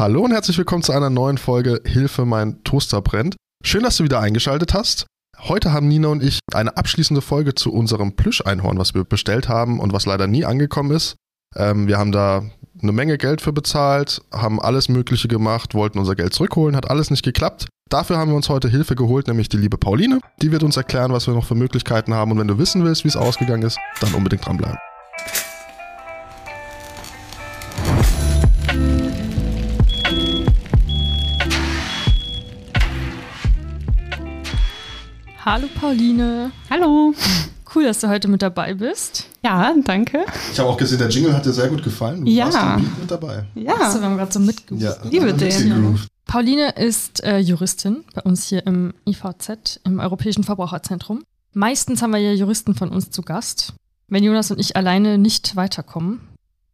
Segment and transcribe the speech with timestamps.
[0.00, 3.36] Hallo und herzlich willkommen zu einer neuen Folge Hilfe, mein Toaster brennt.
[3.62, 5.04] Schön, dass du wieder eingeschaltet hast.
[5.38, 9.78] Heute haben Nina und ich eine abschließende Folge zu unserem Plüscheinhorn, was wir bestellt haben
[9.78, 11.16] und was leider nie angekommen ist.
[11.54, 12.44] Ähm, wir haben da
[12.80, 17.10] eine Menge Geld für bezahlt, haben alles Mögliche gemacht, wollten unser Geld zurückholen, hat alles
[17.10, 17.68] nicht geklappt.
[17.90, 20.20] Dafür haben wir uns heute Hilfe geholt, nämlich die liebe Pauline.
[20.40, 22.32] Die wird uns erklären, was wir noch für Möglichkeiten haben.
[22.32, 24.78] Und wenn du wissen willst, wie es ausgegangen ist, dann unbedingt dranbleiben.
[35.50, 36.52] Hallo Pauline.
[36.70, 37.12] Hallo.
[37.74, 39.26] Cool, dass du heute mit dabei bist.
[39.44, 40.24] Ja, danke.
[40.52, 42.24] Ich habe auch gesehen, der Jingle hat dir sehr gut gefallen.
[42.24, 42.52] Du Ja.
[42.54, 43.46] warst mit dabei.
[43.56, 43.72] Ja.
[43.74, 44.84] Achso, wir haben gerade so mitgerufen.
[44.86, 45.48] Ja, Liebe den.
[45.48, 46.06] mitgegroovt.
[46.26, 51.24] Pauline ist äh, Juristin bei uns hier im IVZ, im Europäischen Verbraucherzentrum.
[51.52, 53.72] Meistens haben wir ja Juristen von uns zu Gast.
[54.06, 56.20] Wenn Jonas und ich alleine nicht weiterkommen.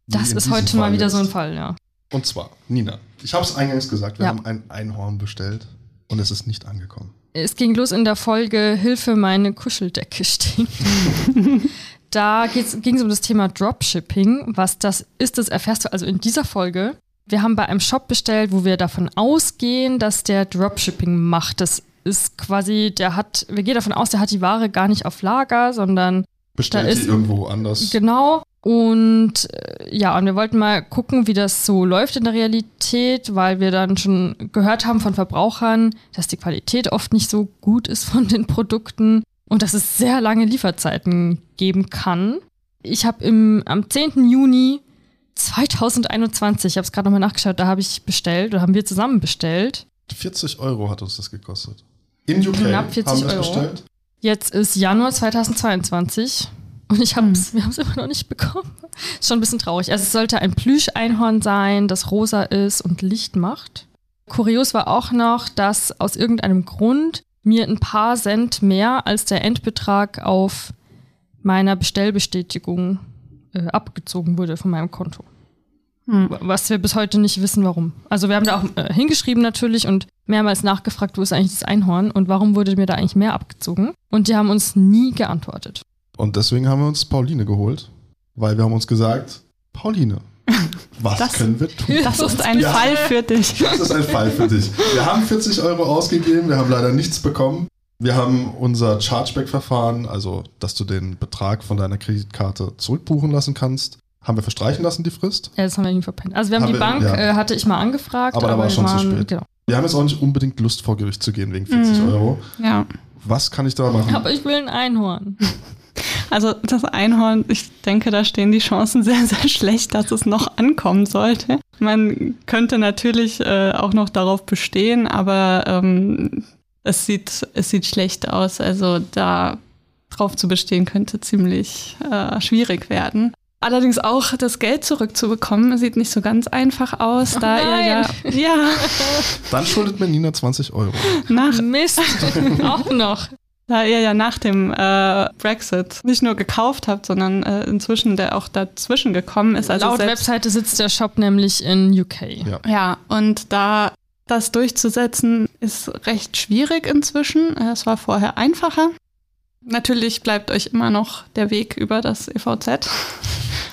[0.06, 1.32] Das ist heute mal Fall wieder so ein jetzt.
[1.32, 1.76] Fall, ja.
[2.12, 4.30] Und zwar, Nina, ich habe es eingangs gesagt, wir Ja.
[4.32, 5.66] haben ein Einhorn bestellt
[6.08, 7.14] und es ist nicht angekommen.
[7.36, 10.72] Es ging los in der Folge Hilfe, meine Kuscheldecke stinkt.
[12.10, 14.54] da ging es um das Thema Dropshipping.
[14.56, 16.96] Was das ist, das erfährst du also in dieser Folge.
[17.26, 21.60] Wir haben bei einem Shop bestellt, wo wir davon ausgehen, dass der Dropshipping macht.
[21.60, 25.04] Das ist quasi, der hat, wir gehen davon aus, der hat die Ware gar nicht
[25.04, 26.24] auf Lager, sondern
[26.56, 27.90] Bestellt Da ist- irgendwo anders.
[27.90, 28.42] Genau.
[28.62, 33.32] Und äh, ja, und wir wollten mal gucken, wie das so läuft in der Realität,
[33.34, 37.86] weil wir dann schon gehört haben von Verbrauchern, dass die Qualität oft nicht so gut
[37.86, 42.38] ist von den Produkten und dass es sehr lange Lieferzeiten geben kann.
[42.82, 44.28] Ich habe im am 10.
[44.28, 44.80] Juni
[45.36, 49.20] 2021, ich habe es gerade nochmal nachgeschaut, da habe ich bestellt oder haben wir zusammen
[49.20, 49.86] bestellt.
[50.14, 51.84] 40 Euro hat uns das gekostet.
[52.26, 53.60] In UK Knapp 40 haben wir es Euro.
[53.60, 53.84] bestellt.
[54.26, 56.48] Jetzt ist Januar 2022
[56.88, 58.72] und ich hab's, wir haben es immer noch nicht bekommen.
[59.20, 59.92] Ist schon ein bisschen traurig.
[59.92, 63.86] Also es sollte ein Plüscheinhorn sein, das rosa ist und Licht macht.
[64.28, 69.44] Kurios war auch noch, dass aus irgendeinem Grund mir ein paar Cent mehr als der
[69.44, 70.72] Endbetrag auf
[71.42, 72.98] meiner Bestellbestätigung
[73.54, 75.22] äh, abgezogen wurde von meinem Konto.
[76.08, 76.28] Hm.
[76.40, 77.92] Was wir bis heute nicht wissen, warum.
[78.08, 81.64] Also wir haben da auch äh, hingeschrieben natürlich und mehrmals nachgefragt, wo ist eigentlich das
[81.64, 83.92] Einhorn und warum wurde mir da eigentlich mehr abgezogen.
[84.10, 85.82] Und die haben uns nie geantwortet.
[86.16, 87.90] Und deswegen haben wir uns Pauline geholt,
[88.36, 89.40] weil wir haben uns gesagt,
[89.72, 90.18] Pauline,
[91.00, 91.96] was Das- können wir tun?
[92.04, 92.70] Das ist ein Ja.
[92.72, 93.58] Fall für dich.
[93.60, 94.70] Das ist ein Fall für dich.
[94.94, 97.66] Wir haben 40 Euro ausgegeben, wir haben leider nichts bekommen.
[97.98, 103.98] Wir haben unser Chargeback-Verfahren, also dass du den Betrag von deiner Kreditkarte zurückbuchen lassen kannst,
[104.26, 105.50] haben wir verstreichen lassen, die Frist.
[105.56, 106.34] Ja, das haben wir nie verpennt.
[106.34, 107.14] Also wir haben, Haben die wir- Bank, ja.
[107.16, 109.28] äh, hatte ich mal angefragt, Aber da war wir schon zu waren, spät.
[109.28, 109.42] Genau.
[109.66, 112.08] Wir haben jetzt auch nicht unbedingt Lust, vor Gericht zu gehen wegen 40 Mhm.
[112.08, 112.38] Euro.
[112.62, 112.86] Ja.
[113.24, 114.14] Was kann ich da machen?
[114.14, 115.36] Aber ich will ein Einhorn.
[116.28, 120.58] Also das Einhorn, ich denke, da stehen die Chancen sehr, sehr schlecht, dass es noch
[120.58, 121.58] ankommen sollte.
[121.78, 126.44] Man könnte natürlich äh, auch noch darauf bestehen, aber ähm,
[126.82, 128.60] es, sieht, es sieht schlecht aus.
[128.60, 129.56] Also da
[130.10, 133.32] drauf zu bestehen könnte ziemlich äh, schwierig werden.
[133.60, 138.06] Allerdings auch das Geld zurückzubekommen, sieht nicht so ganz einfach aus, Oh da ihr ja,
[138.30, 138.68] ja
[139.50, 140.92] Dann schuldet mir Nina 20 Euro.
[141.28, 142.00] nach Mist,
[142.62, 143.28] auch noch.
[143.68, 148.36] Da ihr ja nach dem äh, Brexit nicht nur gekauft habt, sondern äh, inzwischen der
[148.36, 149.70] auch dazwischen gekommen ist.
[149.70, 152.46] Also Laut Webseite sitzt der Shop nämlich in UK.
[152.46, 152.60] Ja.
[152.64, 153.92] Ja, und da
[154.28, 157.56] das durchzusetzen ist recht schwierig inzwischen.
[157.56, 158.90] Es war vorher einfacher.
[159.68, 162.88] Natürlich bleibt euch immer noch der Weg über das EVZ,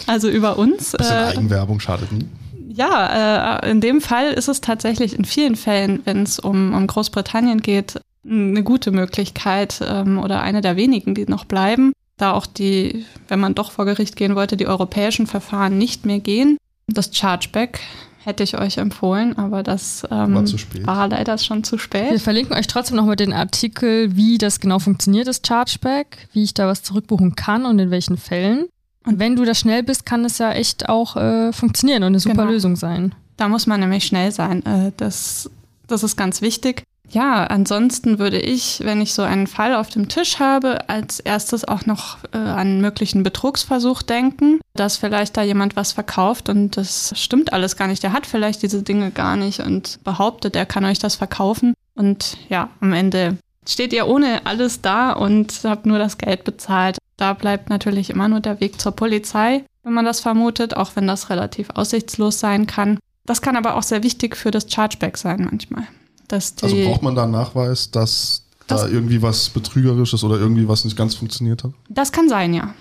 [0.07, 0.91] also über uns.
[0.93, 2.27] Bisschen Äh, Eigenwerbung schadet nie.
[2.67, 6.87] ja, äh, in dem Fall ist es tatsächlich in vielen Fällen, wenn es um, um
[6.87, 12.47] Großbritannien geht, eine gute Möglichkeit ähm, oder eine der wenigen, die noch bleiben, da auch
[12.47, 16.57] die, wenn man doch vor Gericht gehen wollte, die europäischen Verfahren nicht mehr gehen.
[16.87, 17.81] Das Chargeback
[18.23, 20.85] hätte ich euch empfohlen, aber das ähm, War zu spät.
[20.87, 22.21] war leider schon zu Wir spät.
[22.21, 26.67] verlinken euch trotzdem nochmal den Artikel, wie das genau funktioniert, das Chargeback, wie ich da
[26.67, 28.65] was zurückbuchen kann und in welchen Fällen.
[29.05, 32.19] Und wenn du da schnell bist, kann es ja echt auch äh, funktionieren und eine
[32.19, 32.51] super Genau.
[32.51, 33.13] Lösung sein.
[33.35, 34.65] Da muss man nämlich schnell sein.
[34.65, 35.49] Äh, das,
[35.87, 36.83] das ist ganz wichtig.
[37.09, 41.63] Ja, ansonsten würde ich, wenn ich so einen Fall auf dem Tisch habe, als erstes
[41.63, 47.13] auch noch äh, an möglichen Betrugsversuch denken, dass vielleicht da jemand was verkauft und das
[47.15, 48.01] stimmt alles gar nicht.
[48.03, 51.73] Der hat vielleicht diese Dinge gar nicht und behauptet, er kann euch das verkaufen.
[51.93, 56.97] Und ja, am Ende steht ihr ohne alles da und habt nur das Geld bezahlt.
[57.17, 61.05] Da bleibt natürlich immer nur der Weg zur Polizei, wenn man das vermutet, auch wenn
[61.05, 62.97] das relativ aussichtslos sein kann.
[63.25, 65.87] Das kann aber auch sehr wichtig für das Chargeback sein manchmal.
[66.33, 70.37] Dass die, Also braucht man da einen Nachweis, dass da Das- irgendwie was Betrügerisches oder
[70.39, 71.71] irgendwie was nicht ganz funktioniert hat?
[71.89, 72.73] das kann sein, ja.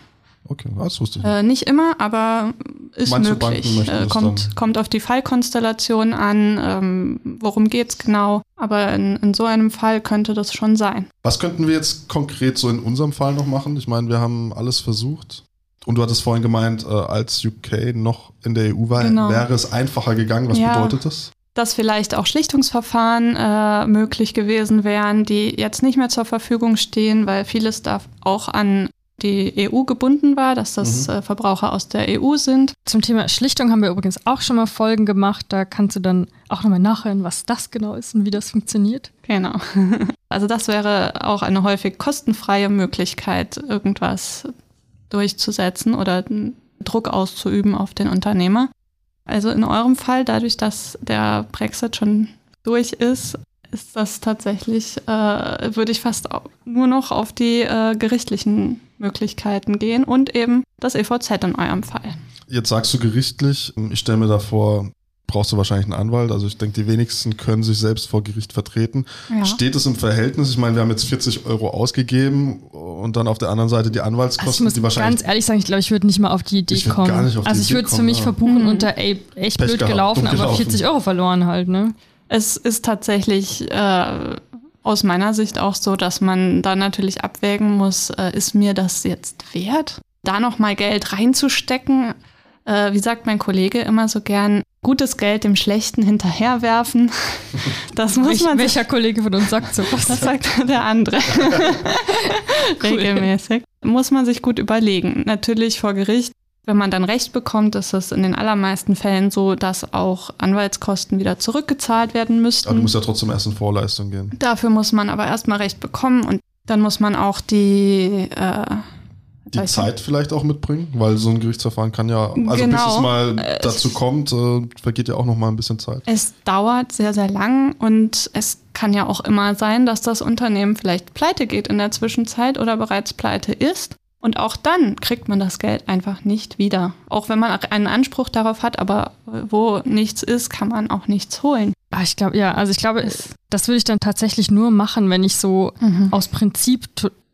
[0.49, 1.32] Okay, das wusste ich nicht.
[1.34, 2.54] Äh, nicht immer, aber
[2.96, 3.88] ist Manche möglich.
[3.88, 8.43] Äh, kommt, kommt auf die Fallkonstellation an, ähm, worum geht's genau.
[8.56, 11.06] Aber in, in so einem Fall könnte das schon sein.
[11.22, 13.76] Was könnten wir jetzt konkret so in unserem Fall noch machen?
[13.76, 15.44] Ich meine, wir haben alles versucht.
[15.84, 19.28] Und du hattest vorhin gemeint, äh, als UK noch in der EU war, Genau.
[19.31, 20.49] wäre es einfacher gegangen.
[20.49, 20.75] Was Ja.
[20.75, 21.31] bedeutet das?
[21.54, 27.26] Dass vielleicht auch Schlichtungsverfahren äh, möglich gewesen wären, die jetzt nicht mehr zur Verfügung stehen,
[27.26, 28.88] weil vieles da auch an
[29.20, 31.14] die EU gebunden war, dass das Mhm.
[31.14, 32.72] äh, Verbraucher aus der EU sind.
[32.84, 35.46] Zum Thema Schlichtung haben wir übrigens auch schon mal Folgen gemacht.
[35.50, 39.10] Da kannst du dann auch nochmal nachhören, was das genau ist und wie das funktioniert.
[39.22, 39.54] Genau.
[40.28, 44.49] Also das wäre auch eine häufig kostenfreie Möglichkeit, irgendwas
[45.10, 46.25] durchzusetzen oder
[46.82, 48.70] Druck auszuüben auf den Unternehmer.
[49.24, 52.28] Also in eurem Fall, dadurch, dass der Brexit schon
[52.64, 53.38] durch ist,
[53.70, 56.28] ist das tatsächlich, äh, würde ich fast
[56.64, 62.14] nur noch auf die äh, gerichtlichen Möglichkeiten gehen und eben das EVZ in eurem Fall.
[62.48, 64.90] Jetzt sagst du gerichtlich, ich stelle mir da vor,
[65.32, 66.31] brauchst du wahrscheinlich einen Anwalt.
[66.31, 69.06] Also ich denke, die wenigsten können sich selbst vor Gericht vertreten.
[69.31, 69.44] Ja.
[69.46, 70.50] Steht es im Verhältnis?
[70.50, 74.00] Ich meine, wir haben jetzt 40 Euro ausgegeben und dann auf der anderen Seite die
[74.00, 76.31] Also ich Anwaltskosten, muss die wahrscheinlich ganz ehrlich sagen, ich glaube, ich würde nicht mal
[76.31, 77.08] auf die Idee Ich kommen.
[77.08, 78.23] gar nicht auf die also ich würde es für mich ja.
[78.25, 78.69] verbuchen Mhm.
[78.69, 80.56] unter, ey, echt Pech blöd gehabt, gelaufen, aber gelaufen.
[80.56, 81.94] 40 Euro verloren halt, ne?
[82.28, 84.37] Es ist tatsächlich äh,
[84.82, 89.05] aus meiner Sicht auch so, dass man da natürlich abwägen muss, äh, ist mir das
[89.05, 92.14] jetzt wert, da noch mal Geld reinzustecken?
[92.64, 97.11] Äh, wie sagt mein Kollege immer so gern, gutes Geld dem Schlechten hinterherwerfen.
[97.94, 100.06] Das muss Welch, man sich, welcher Kollege von uns sagt sowas?
[100.06, 101.19] das sagt der andere
[102.82, 103.64] regelmäßig.
[103.84, 105.25] Muss man sich gut überlegen.
[105.26, 106.32] Natürlich vor Gericht
[106.64, 111.19] wenn man dann Recht bekommt, ist es in den allermeisten Fällen so, dass auch Anwaltskosten
[111.19, 112.69] wieder zurückgezahlt werden müssten.
[112.69, 114.31] Aber du musst ja trotzdem erst in Vorleistung gehen.
[114.38, 118.64] Dafür muss man aber erstmal Recht bekommen und dann muss man auch die, äh,
[119.54, 122.96] Die weiß Zeit vielleicht auch mitbringen, weil so ein Gerichtsverfahren kann ja, also bis Genau.
[122.96, 126.02] es mal Äh, dazu kommt, äh, vergeht ja auch noch mal ein bisschen Zeit.
[126.06, 130.76] es dauert sehr, sehr lang und es kann ja auch immer sein, dass das Unternehmen
[130.76, 133.96] vielleicht pleite geht in der Zwischenzeit oder bereits pleite ist.
[134.25, 136.94] Und auch dann kriegt man das Geld einfach nicht wieder.
[137.08, 141.43] Auch wenn man einen Anspruch darauf hat, aber wo nichts ist, kann man auch nichts
[141.43, 141.72] holen.
[141.90, 143.04] Ah, ich glaube, ja, also ich glaube,
[143.50, 145.72] das würde ich dann tatsächlich nur machen, wenn ich so
[146.12, 146.84] aus Prinzip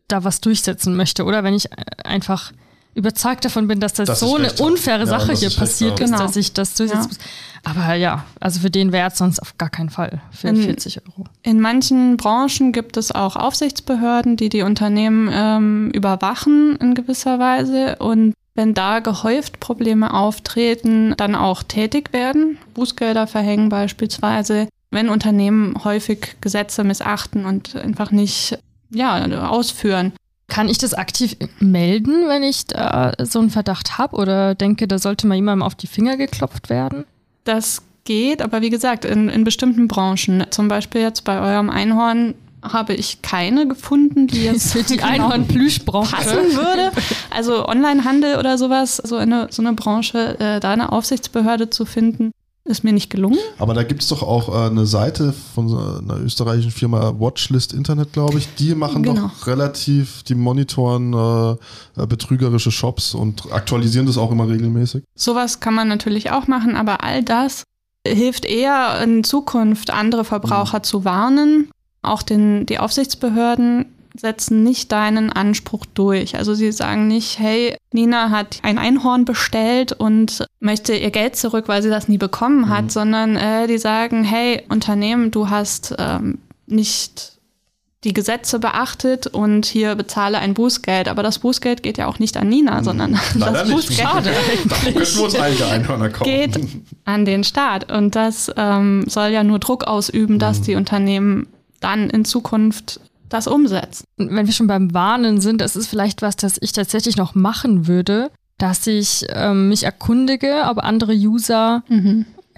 [0.08, 1.68] da was durchsetzen möchte oder wenn ich
[2.04, 2.52] einfach
[2.94, 6.06] überzeugt davon bin, dass das Dass so eine recht unfaire Ja, Sache hier passiert ist,
[6.10, 6.18] Genau.
[6.18, 7.06] dass ich das durchsetzen Ja.
[7.08, 7.18] muss.
[7.64, 10.20] Aber ja, also für den Wert sonst auf gar keinen Fall.
[10.32, 11.24] Für In- 40 Euro.
[11.42, 17.96] In manchen Branchen gibt es auch Aufsichtsbehörden, die die Unternehmen ähm, überwachen in gewisser Weise
[18.00, 25.84] und wenn da gehäuft Probleme auftreten, dann auch tätig werden, Bußgelder verhängen beispielsweise, wenn Unternehmen
[25.84, 28.58] häufig Gesetze missachten und einfach nicht
[28.90, 30.12] ja, ausführen.
[30.48, 34.98] Kann ich das aktiv melden, wenn ich da so einen Verdacht habe oder denke, da
[34.98, 37.04] sollte mal jemandem auf die Finger geklopft werden?
[37.44, 42.34] Das geht, aber wie gesagt, in, in bestimmten Branchen, zum Beispiel jetzt bei eurem Einhorn,
[42.62, 46.16] habe ich keine gefunden, die jetzt Für die genau Einhorn-Plüschbranche.
[46.16, 46.90] passen würde.
[47.30, 52.32] Also Onlinehandel oder sowas, so eine, so eine Branche, äh, da eine Aufsichtsbehörde zu finden,
[52.68, 53.38] ist mir nicht gelungen.
[53.58, 57.72] Aber da gibt es doch auch äh, eine Seite von so einer österreichischen Firma Watchlist
[57.72, 58.48] Internet, glaube ich.
[58.56, 59.22] Die machen Genau.
[59.28, 65.02] doch relativ, die monitoren äh, äh, betrügerische Shops und aktualisieren das auch immer regelmäßig.
[65.14, 67.64] Sowas kann man natürlich auch machen, aber all das
[68.06, 71.70] hilft eher in Zukunft, andere Verbraucher zu warnen.
[72.02, 76.36] Auch den, die Aufsichtsbehörden setzen nicht deinen Anspruch durch.
[76.36, 81.64] Also sie sagen nicht, hey, Nina hat ein Einhorn bestellt und möchte ihr Geld zurück,
[81.68, 82.90] weil sie das nie bekommen hat, Mhm.
[82.90, 87.32] sondern äh, die sagen, hey, Unternehmen, du hast ähm, nicht
[88.04, 91.08] die Gesetze beachtet und hier bezahle ein Bußgeld.
[91.08, 93.18] Aber das Bußgeld geht ja auch nicht an Nina, sondern Mhm.
[93.34, 93.70] Leider das.
[93.70, 94.30] Bußgeld Schade
[96.24, 96.60] geht
[97.04, 97.90] an den Staat.
[97.90, 100.64] Und das ähm, soll ja nur Druck ausüben, dass Mhm.
[100.64, 101.46] die Unternehmen
[101.80, 104.04] dann in Zukunft das umsetzen.
[104.16, 107.86] wenn wir schon beim Warnen sind, das ist vielleicht was, das ich tatsächlich noch machen
[107.86, 111.82] würde, dass ich ähm, mich erkundige, ob andere User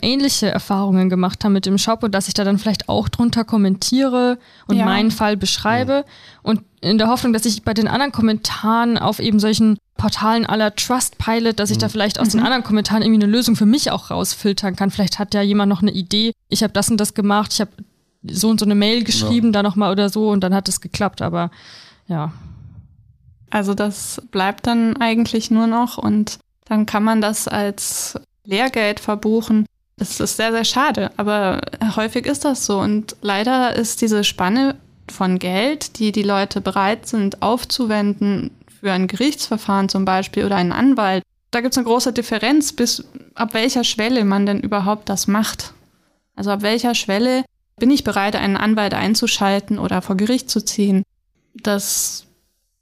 [0.02, 3.44] ähnliche Erfahrungen gemacht haben mit dem Shop und dass ich da dann vielleicht auch drunter
[3.44, 4.86] kommentiere und Ja.
[4.86, 6.04] meinen Fall beschreibe
[6.42, 10.74] und in der Hoffnung, dass ich bei den anderen Kommentaren auf eben solchen Portalen aller
[10.74, 14.10] Trustpilot, dass ich da vielleicht aus den anderen Kommentaren irgendwie eine Lösung für mich auch
[14.10, 14.90] rausfiltern kann.
[14.90, 17.70] Vielleicht hat ja jemand noch eine Idee, ich habe das und das gemacht, ich habe
[18.22, 21.22] so und so eine Mail geschrieben, da nochmal oder so und dann hat es geklappt,
[21.22, 21.50] aber
[22.06, 22.32] ja.
[23.50, 29.66] Also das bleibt dann eigentlich nur noch und dann kann man das als Lehrgeld verbuchen.
[29.96, 31.60] Das ist sehr, sehr schade, aber
[31.96, 32.78] häufig ist das so.
[32.78, 34.76] Und leider ist diese Spanne
[35.08, 38.50] von Geld, die die Leute bereit sind aufzuwenden
[38.80, 43.04] für ein Gerichtsverfahren zum Beispiel oder einen Anwalt, da gibt es eine große Differenz, bis
[43.34, 45.74] ab welcher Schwelle man denn überhaupt das macht.
[46.36, 47.44] Also ab welcher Schwelle
[47.80, 51.02] bin ich bereit, einen Anwalt einzuschalten oder vor Gericht zu ziehen.
[51.54, 52.26] Das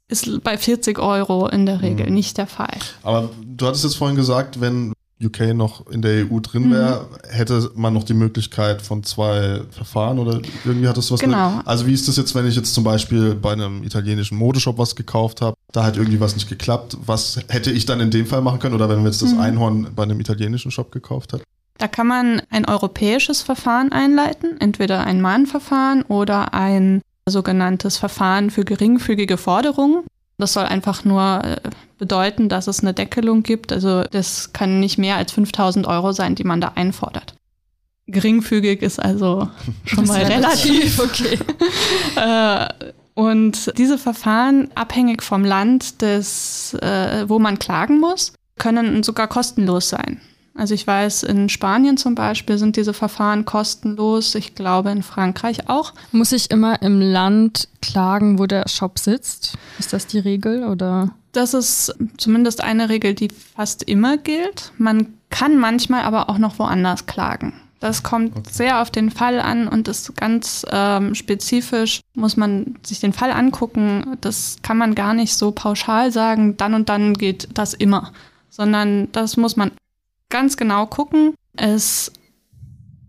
[0.07, 2.13] ist bei 40 Euro in der Regel mhm.
[2.13, 2.77] nicht der Fall.
[3.01, 7.29] Aber du hattest jetzt vorhin gesagt, wenn UK noch in der EU drin wäre, mhm.
[7.29, 11.57] hätte man noch die Möglichkeit von zwei Verfahren oder irgendwie hat das was Genau.
[11.57, 14.77] Mit, also wie ist das jetzt, wenn ich jetzt zum Beispiel bei einem italienischen Modeshop
[14.77, 18.25] was gekauft habe, da hat irgendwie was nicht geklappt, was hätte ich dann in dem
[18.25, 19.41] Fall machen können oder wenn wir jetzt das mhm.
[19.41, 21.41] Einhorn bei einem italienischen Shop gekauft hat?
[21.79, 28.65] Da kann man ein europäisches Verfahren einleiten, entweder ein Mahnverfahren oder ein sogenanntes Verfahren für
[28.65, 30.03] geringfügige Forderungen.
[30.37, 31.57] Das soll einfach nur äh,
[31.97, 33.71] bedeuten, dass es eine Deckelung gibt.
[33.71, 37.35] Also das kann nicht mehr als 5000 Euro sein, die man da einfordert.
[38.07, 39.49] Geringfügig ist also
[39.85, 40.99] schon mal relativ.
[40.99, 41.39] Okay.
[42.15, 42.67] Äh,
[43.13, 49.89] und diese Verfahren, abhängig vom Land, des, äh, wo man klagen muss, können sogar kostenlos
[49.89, 50.19] sein.
[50.55, 54.35] Also ich weiß, in Spanien zum Beispiel sind diese Verfahren kostenlos.
[54.35, 55.93] Ich glaube in Frankreich auch.
[56.11, 59.57] Muss ich immer im Land klagen, wo der Shop sitzt?
[59.77, 61.11] Ist das die Regel oder?
[61.31, 64.71] Das ist zumindest eine Regel, die fast immer gilt.
[64.77, 67.53] Man kann manchmal aber auch noch woanders klagen.
[67.79, 68.49] Das kommt okay.
[68.51, 73.31] sehr auf den Fall an und ist ganz ähm, spezifisch, muss man sich den Fall
[73.31, 74.17] angucken.
[74.19, 78.11] Das kann man gar nicht so pauschal sagen, dann und dann geht das immer,
[78.49, 79.71] sondern das muss man
[80.29, 81.33] ganz genau gucken.
[81.55, 82.11] Es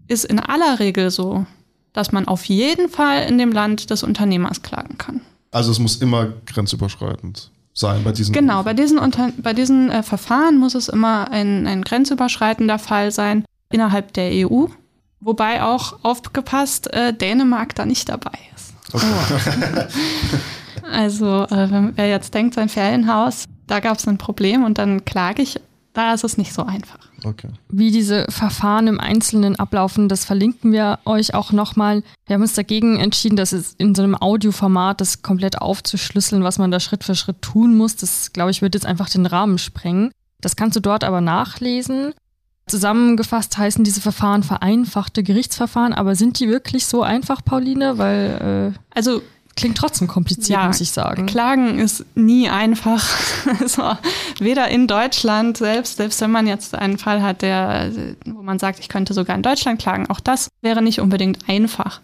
[0.08, 1.46] ist in aller Regel so,
[1.92, 5.20] dass man auf jeden Fall in dem Land des Unternehmers klagen kann.
[5.52, 8.32] Also es muss immer grenzüberschreitend sein bei diesen.
[8.32, 13.10] Genau, bei diesen, Unter bei diesen äh, Verfahren muss es immer ein, ein grenzüberschreitender Fall
[13.10, 14.66] sein innerhalb der EU.
[15.20, 18.74] Wobei auch aufgepasst, äh, Dänemark da nicht dabei ist.
[18.92, 19.06] Okay.
[19.06, 20.86] Oh.
[20.90, 25.42] also, äh, wer jetzt denkt, sein Ferienhaus, da gab es ein Problem und dann klage
[25.42, 25.60] ich,
[25.92, 26.98] da ist es nicht so einfach.
[27.24, 27.48] Okay.
[27.68, 32.02] Wie diese Verfahren im Einzelnen ablaufen, das verlinken wir euch auch nochmal.
[32.26, 36.58] Wir haben uns dagegen entschieden, dass es in so einem Audioformat das komplett aufzuschlüsseln, was
[36.58, 37.96] man da Schritt für Schritt tun muss.
[37.96, 40.12] Das, glaube ich, wird jetzt einfach den Rahmen sprengen.
[40.40, 42.14] Das kannst du dort aber nachlesen.
[42.66, 47.98] Zusammengefasst heißen diese Verfahren vereinfachte Gerichtsverfahren, aber sind die wirklich so einfach, Pauline?
[47.98, 49.22] Weil äh, also
[49.60, 51.26] klingt trotzdem kompliziert, ja, muss ich sagen.
[51.26, 53.06] Klagen ist nie einfach.
[53.60, 53.96] Also,
[54.38, 57.90] weder in Deutschland selbst, selbst wenn man jetzt einen Fall hat, der,
[58.24, 62.00] wo man sagt, ich könnte sogar in Deutschland klagen, auch das wäre nicht unbedingt einfach.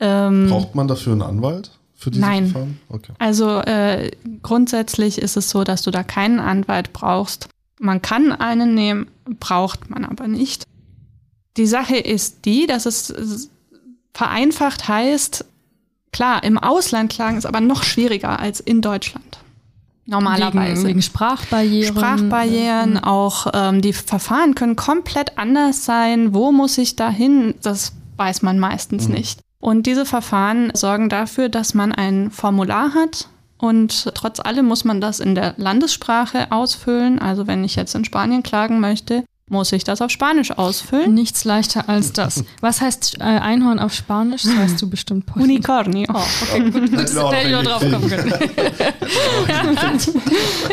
[0.00, 1.70] Ähm, Braucht man dafür einen Anwalt?
[1.94, 2.48] Für diese Nein.
[2.48, 2.80] Verfahren?
[2.88, 3.12] Okay.
[3.18, 4.10] Also äh,
[4.42, 7.48] grundsätzlich ist es so, dass du da keinen Anwalt brauchst.
[7.80, 9.06] Man kann einen nehmen,
[9.40, 10.64] braucht man aber nicht.
[11.56, 13.48] Die Sache ist die, dass es
[14.12, 15.44] vereinfacht heißt,
[16.14, 19.38] Klar, im Ausland klagen ist aber noch schwieriger als in Deutschland.
[20.06, 20.82] Normalerweise.
[20.82, 21.96] Wegen, wegen Sprachbarrieren.
[21.96, 23.04] Sprachbarrieren, ja.
[23.04, 26.32] auch ähm, die Verfahren können komplett anders sein.
[26.32, 27.56] Wo muss ich da hin?
[27.62, 29.14] Das weiß man meistens mhm.
[29.14, 29.40] nicht.
[29.58, 33.28] Und diese Verfahren sorgen dafür, dass man ein Formular hat,
[33.58, 37.18] und trotz allem muss man das in der Landessprache ausfüllen.
[37.18, 41.12] Also wenn ich jetzt in Spanien klagen möchte, muss ich das auf Spanisch ausfüllen.
[41.12, 42.44] Nichts leichter als das.
[42.60, 44.42] Was heißt äh, Einhorn auf Spanisch?
[44.42, 45.26] Das weißt du bestimmt.
[45.26, 45.44] Post.
[45.44, 46.06] Unicornio.
[46.12, 46.90] Oh, okay, gut.
[46.90, 48.32] gut das hätte ich auch drauf kommen können.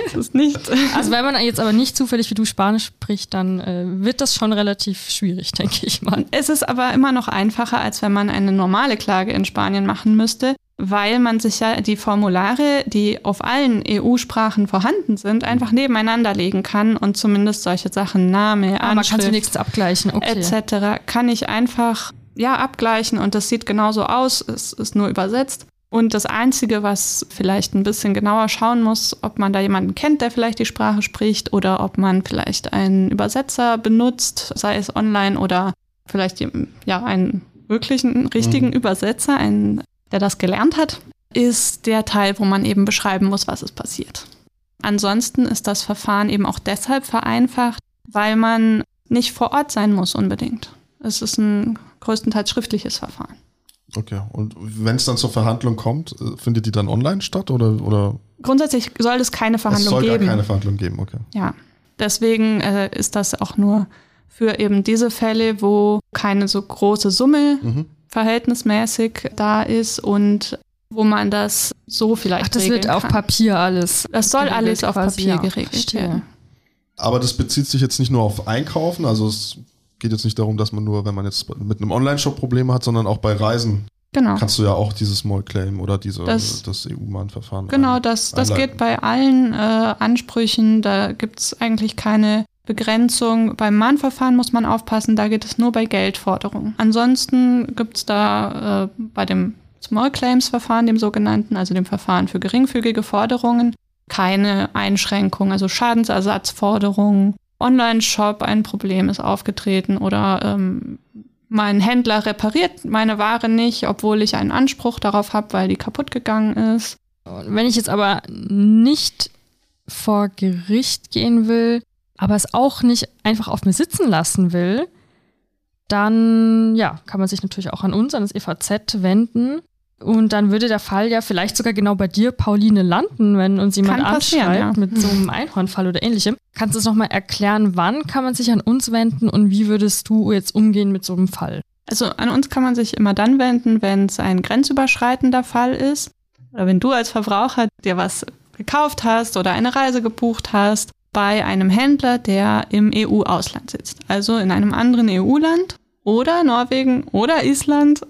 [0.04, 0.60] das ist nicht.
[0.96, 4.36] Also wenn man jetzt aber nicht zufällig wie du Spanisch spricht, dann äh, wird das
[4.36, 6.26] schon relativ schwierig, denke ich mal.
[6.32, 10.16] Es ist aber immer noch einfacher, als wenn man eine normale Klage in Spanien machen
[10.16, 16.34] müsste, weil man sich ja die Formulare, die auf allen EU-Sprachen vorhanden sind, einfach nebeneinander
[16.34, 20.40] legen kann und zumindest solche Sachen, Name, ah, Anschrift, man kann nichts abgleichen, okay.
[20.40, 21.06] etc.
[21.06, 25.68] kann ich einfach ja abgleichen und das sieht genauso aus, es ist nur übersetzt.
[25.90, 30.22] Und das Einzige, was vielleicht ein bisschen genauer schauen muss, ob man da jemanden kennt,
[30.22, 35.38] der vielleicht die Sprache spricht oder ob man vielleicht einen Übersetzer benutzt, sei es online
[35.38, 35.74] oder
[36.08, 36.40] vielleicht
[36.86, 38.74] ja einen wirklichen, richtigen mhm.
[38.74, 41.02] Übersetzer, einen der das gelernt hat,
[41.34, 44.26] ist der Teil, wo man eben beschreiben muss, was ist passiert.
[44.82, 50.16] Ansonsten ist das Verfahren eben auch deshalb vereinfacht, weil man nicht vor Ort sein muss
[50.16, 50.74] unbedingt.
[51.00, 53.36] Es ist ein größtenteils schriftliches Verfahren.
[53.96, 57.82] Okay, und wenn es dann zur Verhandlung kommt, äh, findet die dann online statt oder?
[57.82, 58.16] oder?
[58.42, 60.04] Grundsätzlich soll es keine Verhandlung geben.
[60.04, 60.30] Es soll geben.
[60.30, 61.18] keine Verhandlung geben, okay.
[61.34, 61.54] Ja,
[62.00, 63.88] deswegen äh, ist das auch nur
[64.30, 71.04] für eben diese Fälle, wo keine so große Summe mhm verhältnismäßig da ist und wo
[71.04, 72.96] man das so vielleicht Ach, das wird kann.
[72.96, 74.06] auf Papier alles.
[74.12, 76.24] Das soll alles auf Papier geregelt werden.
[76.98, 79.56] Aber das bezieht sich jetzt nicht nur auf Einkaufen, also es
[80.00, 82.84] geht jetzt nicht darum, dass man nur, wenn man jetzt mit einem Online-Shop Probleme hat,
[82.84, 84.36] sondern auch bei Reisen Genau.
[84.36, 87.70] kannst du ja auch dieses Small Claim oder diese, Das- das, EU-Mahnverfahren.
[87.70, 88.72] Genau, ein- das, das einleiten.
[88.72, 90.82] geht bei allen äh, Ansprüchen.
[90.82, 93.56] Da gibt es eigentlich keine Begrenzung.
[93.56, 96.76] Beim Mahnverfahren muss man aufpassen, da geht es nur bei Geldforderungen.
[96.78, 102.28] Ansonsten gibt es da äh, bei dem Small Claims Verfahren, dem sogenannten, also dem Verfahren
[102.28, 103.76] für geringfügige Forderungen,
[104.10, 111.00] keine Einschränkung, also Schadensersatzforderungen, Online-Shop, ein Problem ist aufgetreten oder ähm,
[111.48, 116.10] mein Händler repariert meine Ware nicht, obwohl ich einen Anspruch darauf habe, weil die kaputt
[116.10, 116.98] gegangen ist.
[117.26, 119.32] Wenn ich jetzt aber nicht
[119.88, 121.84] vor Gericht gehen will,
[122.22, 124.88] aber es auch nicht einfach auf mir sitzen lassen will,
[125.88, 129.62] dann ja, kann man sich natürlich auch an uns, an das EVZ wenden.
[130.00, 133.76] Und dann würde der Fall ja vielleicht sogar genau bei dir, Pauline, landen, wenn uns
[133.76, 134.74] jemand anschreibt ja.
[134.80, 136.38] mit so einem Einhornfall oder ähnlichem.
[136.54, 140.08] Kannst du es nochmal erklären, wann kann man sich an uns wenden und wie würdest
[140.08, 141.62] du jetzt umgehen mit so einem Fall?
[141.88, 146.12] Also an uns kann man sich immer dann wenden, wenn es ein grenzüberschreitender Fall ist.
[146.54, 151.46] Oder wenn du als Verbraucher dir was gekauft hast oder eine Reise gebucht hast bei
[151.46, 154.00] einem Händler, der im EU-Ausland sitzt.
[154.08, 158.02] Also in einem anderen EU-Land oder Norwegen oder Island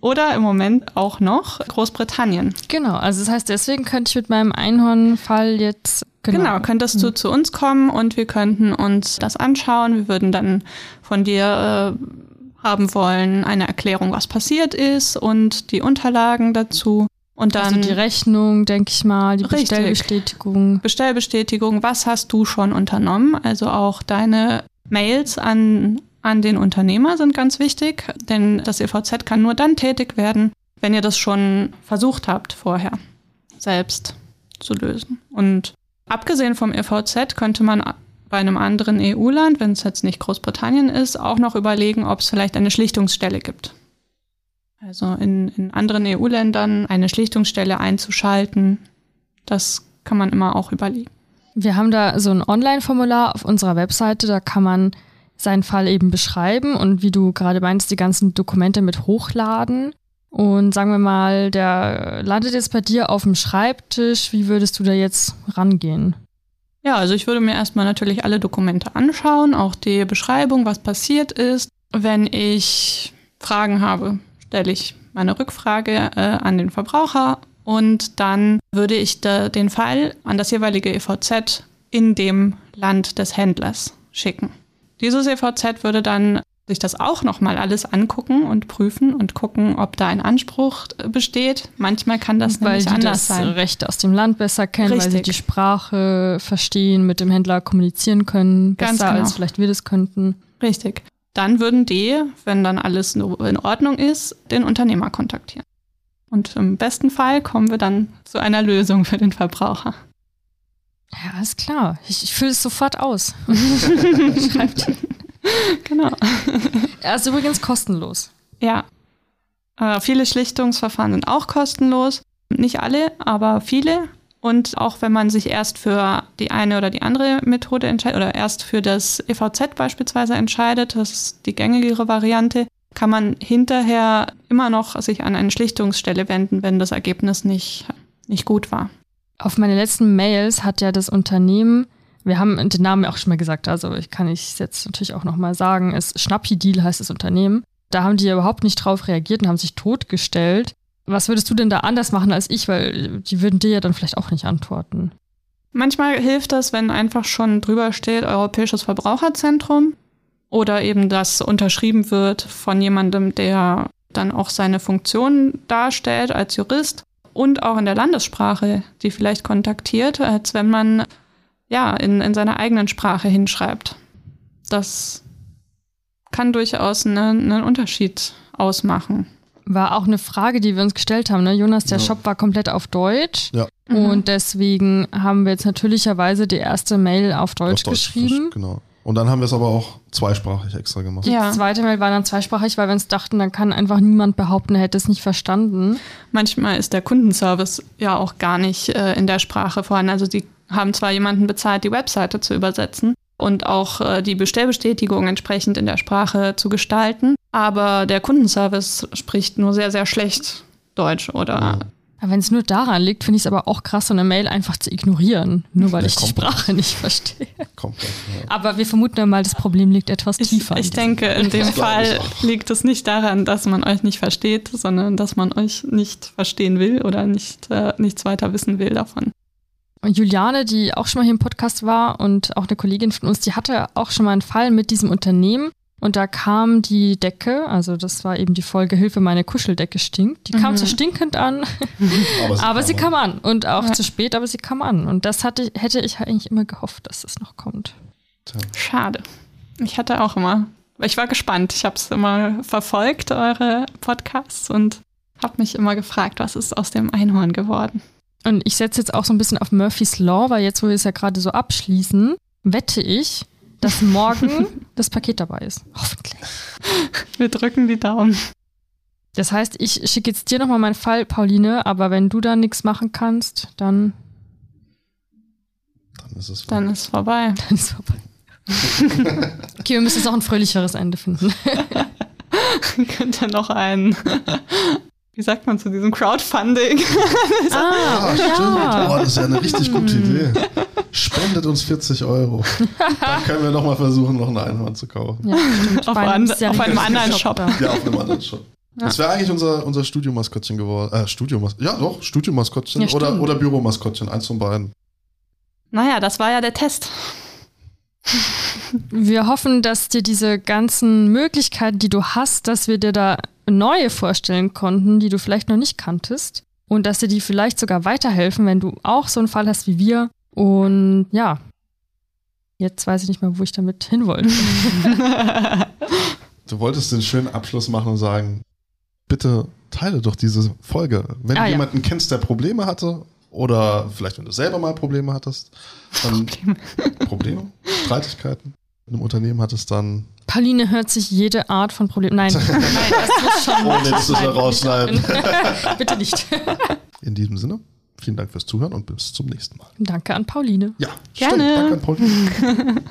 [0.00, 2.54] oder im Moment auch noch Großbritannien.
[2.68, 6.04] Genau, also das heißt, deswegen könnte ich mit meinem Einhornfall jetzt.
[6.22, 9.94] Genau, könntest du zu uns kommen und wir könnten uns das anschauen.
[9.94, 10.62] Wir würden dann
[11.00, 17.06] von dir äh, haben wollen eine Erklärung, was passiert ist und die Unterlagen dazu.
[17.38, 19.68] Und dann also die Rechnung, denke ich mal, die Richtig.
[19.68, 20.80] Bestellbestätigung.
[20.80, 23.36] Bestellbestätigung, was hast du schon unternommen?
[23.36, 29.40] Also auch deine Mails an, an den Unternehmer sind ganz wichtig, denn das EVZ kann
[29.40, 32.90] nur dann tätig werden, wenn ihr das schon versucht habt vorher
[33.56, 34.16] selbst
[34.58, 35.20] zu lösen.
[35.30, 35.74] Und
[36.08, 37.84] abgesehen vom EVZ könnte man
[38.28, 42.30] bei einem anderen EU-Land, wenn es jetzt nicht Großbritannien ist, auch noch überlegen, ob es
[42.30, 43.74] vielleicht eine Schlichtungsstelle gibt.
[44.80, 48.78] Also in, in anderen EU-Ländern eine Schlichtungsstelle einzuschalten,
[49.44, 51.10] das kann man immer auch überlegen.
[51.54, 54.92] Wir haben da so ein Online-Formular auf unserer Webseite, da kann man
[55.36, 59.92] seinen Fall eben beschreiben und wie du gerade meinst, die ganzen Dokumente mit hochladen.
[60.30, 64.32] Und sagen wir mal, der landet jetzt bei dir auf dem Schreibtisch.
[64.32, 66.14] Wie würdest du da jetzt rangehen?
[66.84, 71.32] Ja, also ich würde mir erstmal natürlich alle Dokumente anschauen, auch die Beschreibung, was passiert
[71.32, 71.70] ist.
[71.90, 78.94] Wenn ich Fragen habe, stelle ich meine Rückfrage äh, an den Verbraucher und dann würde
[78.94, 84.50] ich da den Fall an das jeweilige EVZ in dem Land des Händlers schicken.
[85.00, 89.96] Dieses EVZ würde dann sich das auch nochmal alles angucken und prüfen und gucken, ob
[89.96, 91.70] da ein Anspruch äh, besteht.
[91.78, 93.48] Manchmal kann das weil nämlich anders das sein.
[93.48, 95.22] Recht aus dem Land besser kennen, weil sie Richtig.
[95.22, 99.12] die Sprache verstehen, mit dem Händler kommunizieren können, besser Ganz genau.
[99.20, 100.36] als vielleicht wir das könnten.
[100.62, 101.02] Richtig.
[101.34, 103.22] Dann würden die, wenn dann alles in
[103.58, 105.64] Ordnung ist, den Unternehmer kontaktieren.
[106.30, 109.94] Und im besten Fall kommen wir dann zu einer Lösung für den Verbraucher.
[111.12, 111.98] Ja, ist klar.
[112.08, 113.34] Ich, ich fülle es sofort aus.
[114.52, 114.86] Schreibt.
[115.84, 116.10] Genau.
[117.00, 118.30] Er ist übrigens kostenlos.
[118.60, 118.84] Ja.
[119.78, 122.22] Äh, viele Schlichtungsverfahren sind auch kostenlos.
[122.50, 124.08] Nicht alle, aber viele.
[124.40, 128.34] Und auch wenn man sich erst für die eine oder die andere Methode entscheidet oder
[128.34, 134.70] erst für das EVZ beispielsweise entscheidet, das ist die gängigere Variante, kann man hinterher immer
[134.70, 137.86] noch sich an eine Schlichtungsstelle wenden, wenn das Ergebnis nicht,
[138.28, 138.90] nicht gut war.
[139.38, 141.86] Auf meine letzten Mails hat ja das Unternehmen,
[142.24, 145.24] wir haben den Namen auch schon mal gesagt, also ich kann es jetzt natürlich auch
[145.24, 147.64] nochmal sagen, es Schnappi Deal heißt das Unternehmen.
[147.90, 150.74] Da haben die ja überhaupt nicht drauf reagiert und haben sich totgestellt.
[151.08, 152.68] Was würdest du denn da anders machen als ich?
[152.68, 155.12] Weil die würden dir ja dann vielleicht auch nicht antworten.
[155.72, 159.94] Manchmal hilft das, wenn einfach schon drüber steht Europäisches Verbraucherzentrum
[160.50, 167.04] oder eben das unterschrieben wird von jemandem, der dann auch seine Funktion darstellt als Jurist
[167.34, 171.04] und auch in der Landessprache, die vielleicht kontaktiert, als wenn man
[171.68, 173.96] ja in, in seiner eigenen Sprache hinschreibt.
[174.70, 175.22] Das
[176.32, 179.26] kann durchaus eine- einen Unterschied ausmachen.
[179.70, 181.44] War auch eine Frage, die wir uns gestellt haben.
[181.44, 181.52] Ne?
[181.52, 182.04] Jonas, der Ja.
[182.04, 183.50] Shop war komplett auf Deutsch.
[183.54, 183.66] Ja.
[183.90, 188.50] Und deswegen haben wir jetzt natürlicherweise die erste Mail auf Deutsch, Auf geschrieben.
[188.52, 188.80] Genau.
[189.04, 191.26] Und dann haben wir es aber auch zweisprachig extra gemacht.
[191.26, 191.50] Die Ja.
[191.52, 194.82] zweite Mail war dann zweisprachig, weil wir uns dachten, dann kann einfach niemand behaupten, er
[194.82, 195.98] hätte es nicht verstanden.
[196.32, 200.10] Manchmal ist der Kundenservice ja auch gar nicht äh, in der Sprache vorhanden.
[200.10, 205.26] Also die haben zwar jemanden bezahlt, die Webseite zu übersetzen und auch äh, die Bestellbestätigung
[205.26, 211.30] entsprechend in der Sprache zu gestalten, aber der Kundenservice spricht nur sehr, sehr schlecht Deutsch
[211.30, 211.80] oder
[212.20, 214.76] wenn es nur daran liegt, finde ich es aber auch krass, so eine Mail einfach
[214.76, 216.26] zu ignorieren, nur weil Ja, ich die.
[216.26, 217.46] Sprache nicht verstehe.
[217.76, 218.10] Komplett.
[218.42, 218.50] Ja.
[218.50, 220.76] Aber wir vermuten ja mal, das Problem liegt etwas Ich, tiefer.
[220.78, 225.16] ich denke, in dem Fall liegt es nicht daran, dass man euch nicht versteht, sondern
[225.16, 229.30] dass man euch nicht verstehen will oder nicht, äh, nichts weiter wissen will davon.
[230.00, 233.28] Und Juliane, die auch schon mal hier im Podcast war und auch eine Kollegin von
[233.28, 235.70] uns, die hatte auch schon mal einen Fall mit diesem Unternehmen.
[236.00, 240.46] Und da kam die Decke, also das war eben die Folge Hilfe, meine Kuscheldecke stinkt.
[240.48, 240.76] Die kam Mhm.
[240.76, 241.64] zwar stinkend an,
[242.60, 243.38] aber sie kam an.
[243.38, 243.92] Und auch Ja.
[243.92, 245.06] zu spät, aber sie kam an.
[245.06, 247.94] Und das hatte, hätte ich eigentlich immer gehofft, dass es noch kommt.
[248.76, 249.22] Schade.
[249.80, 250.66] Ich hatte auch immer,
[251.00, 251.72] ich war gespannt.
[251.74, 255.00] Ich habe es immer verfolgt, eure Podcasts, und
[255.42, 258.02] habe mich immer gefragt, was ist aus dem Einhorn geworden?
[258.44, 260.94] Und ich setze jetzt auch so ein bisschen auf Murphy's Law, weil jetzt, wo wir
[260.94, 263.44] es ja gerade so abschließen, wette ich,
[263.80, 265.84] dass morgen das Paket dabei ist.
[265.94, 266.36] Hoffentlich.
[267.38, 268.36] Wir drücken die Daumen.
[269.34, 272.82] Das heißt, ich schicke jetzt dir nochmal meinen Fall, Pauline, aber wenn du da nichts
[272.82, 274.12] machen kannst, dann,
[276.20, 277.54] Dann ist es Dann ist vorbei.
[277.68, 278.14] dann ist vorbei.
[279.78, 281.54] Okay, wir müssen jetzt auch ein fröhlicheres Ende finden.
[283.16, 284.16] Könnt ihr noch ein,
[285.38, 286.98] wie sagt man zu diesem Crowdfunding?
[287.70, 288.58] Ah, Ah, stimmt.
[288.58, 289.06] ja.
[289.06, 290.36] Boah, das ist ja eine richtig gute Hm.
[290.36, 290.52] Idee.
[291.12, 292.64] Spendet uns 40 Euro.
[293.20, 295.48] Dann können wir nochmal versuchen, noch ein Einhorn zu kaufen.
[295.48, 296.08] Ja, stimmt.
[296.08, 297.54] Auf an- auf einem anderen Shop.
[297.56, 297.68] da.
[297.80, 298.64] Ja, auf einem anderen Shop.
[298.96, 301.12] Das wäre eigentlich unser, unser Studiomaskottchen geworden.
[301.14, 301.86] Äh, Studiomaskottchen.
[301.86, 303.42] Ja, doch, Studiomaskottchen Ja, oder, stimmt.
[303.42, 304.28] oder Büromaskottchen.
[304.28, 304.92] Eins von beiden.
[305.92, 307.08] Naja, das war ja der Test.
[309.10, 313.38] Wir hoffen, dass dir diese ganzen Möglichkeiten, die du hast, dass wir dir da
[313.70, 316.64] neue vorstellen konnten, die du vielleicht noch nicht kanntest.
[316.88, 319.98] Und dass dir die vielleicht sogar weiterhelfen, wenn du auch so einen Fall hast wie
[319.98, 320.30] wir.
[320.52, 321.58] Und ja,
[322.78, 324.48] jetzt weiß ich nicht mehr, wo ich damit hin wollte.
[326.66, 328.60] Du wolltest den schönen Abschluss machen und sagen,
[329.26, 331.24] bitte teile doch diese Folge.
[331.42, 331.72] Wenn Ah, du ja.
[331.72, 335.70] jemanden kennst, der Probleme hatte oder vielleicht wenn du selber mal Probleme hattest,
[336.22, 336.44] dann
[337.26, 337.72] Probleme,
[338.04, 338.77] Streitigkeiten in
[339.10, 342.34] einem Unternehmen hattest, dann Pauline hört sich jede Art von Problem.
[342.34, 343.86] Nein, nein, das muss schon.
[343.86, 345.22] Oh, nee, das rausschneiden.
[345.98, 346.46] Bitte nicht.
[347.20, 347.80] in diesem Sinne,
[348.20, 349.88] vielen Dank fürs Zuhören und bis zum nächsten Mal.
[349.98, 350.94] Danke an Pauline.
[350.98, 352.00] Ja, Gerne.
[352.00, 352.16] stimmt.
[352.16, 352.96] Danke an Paul.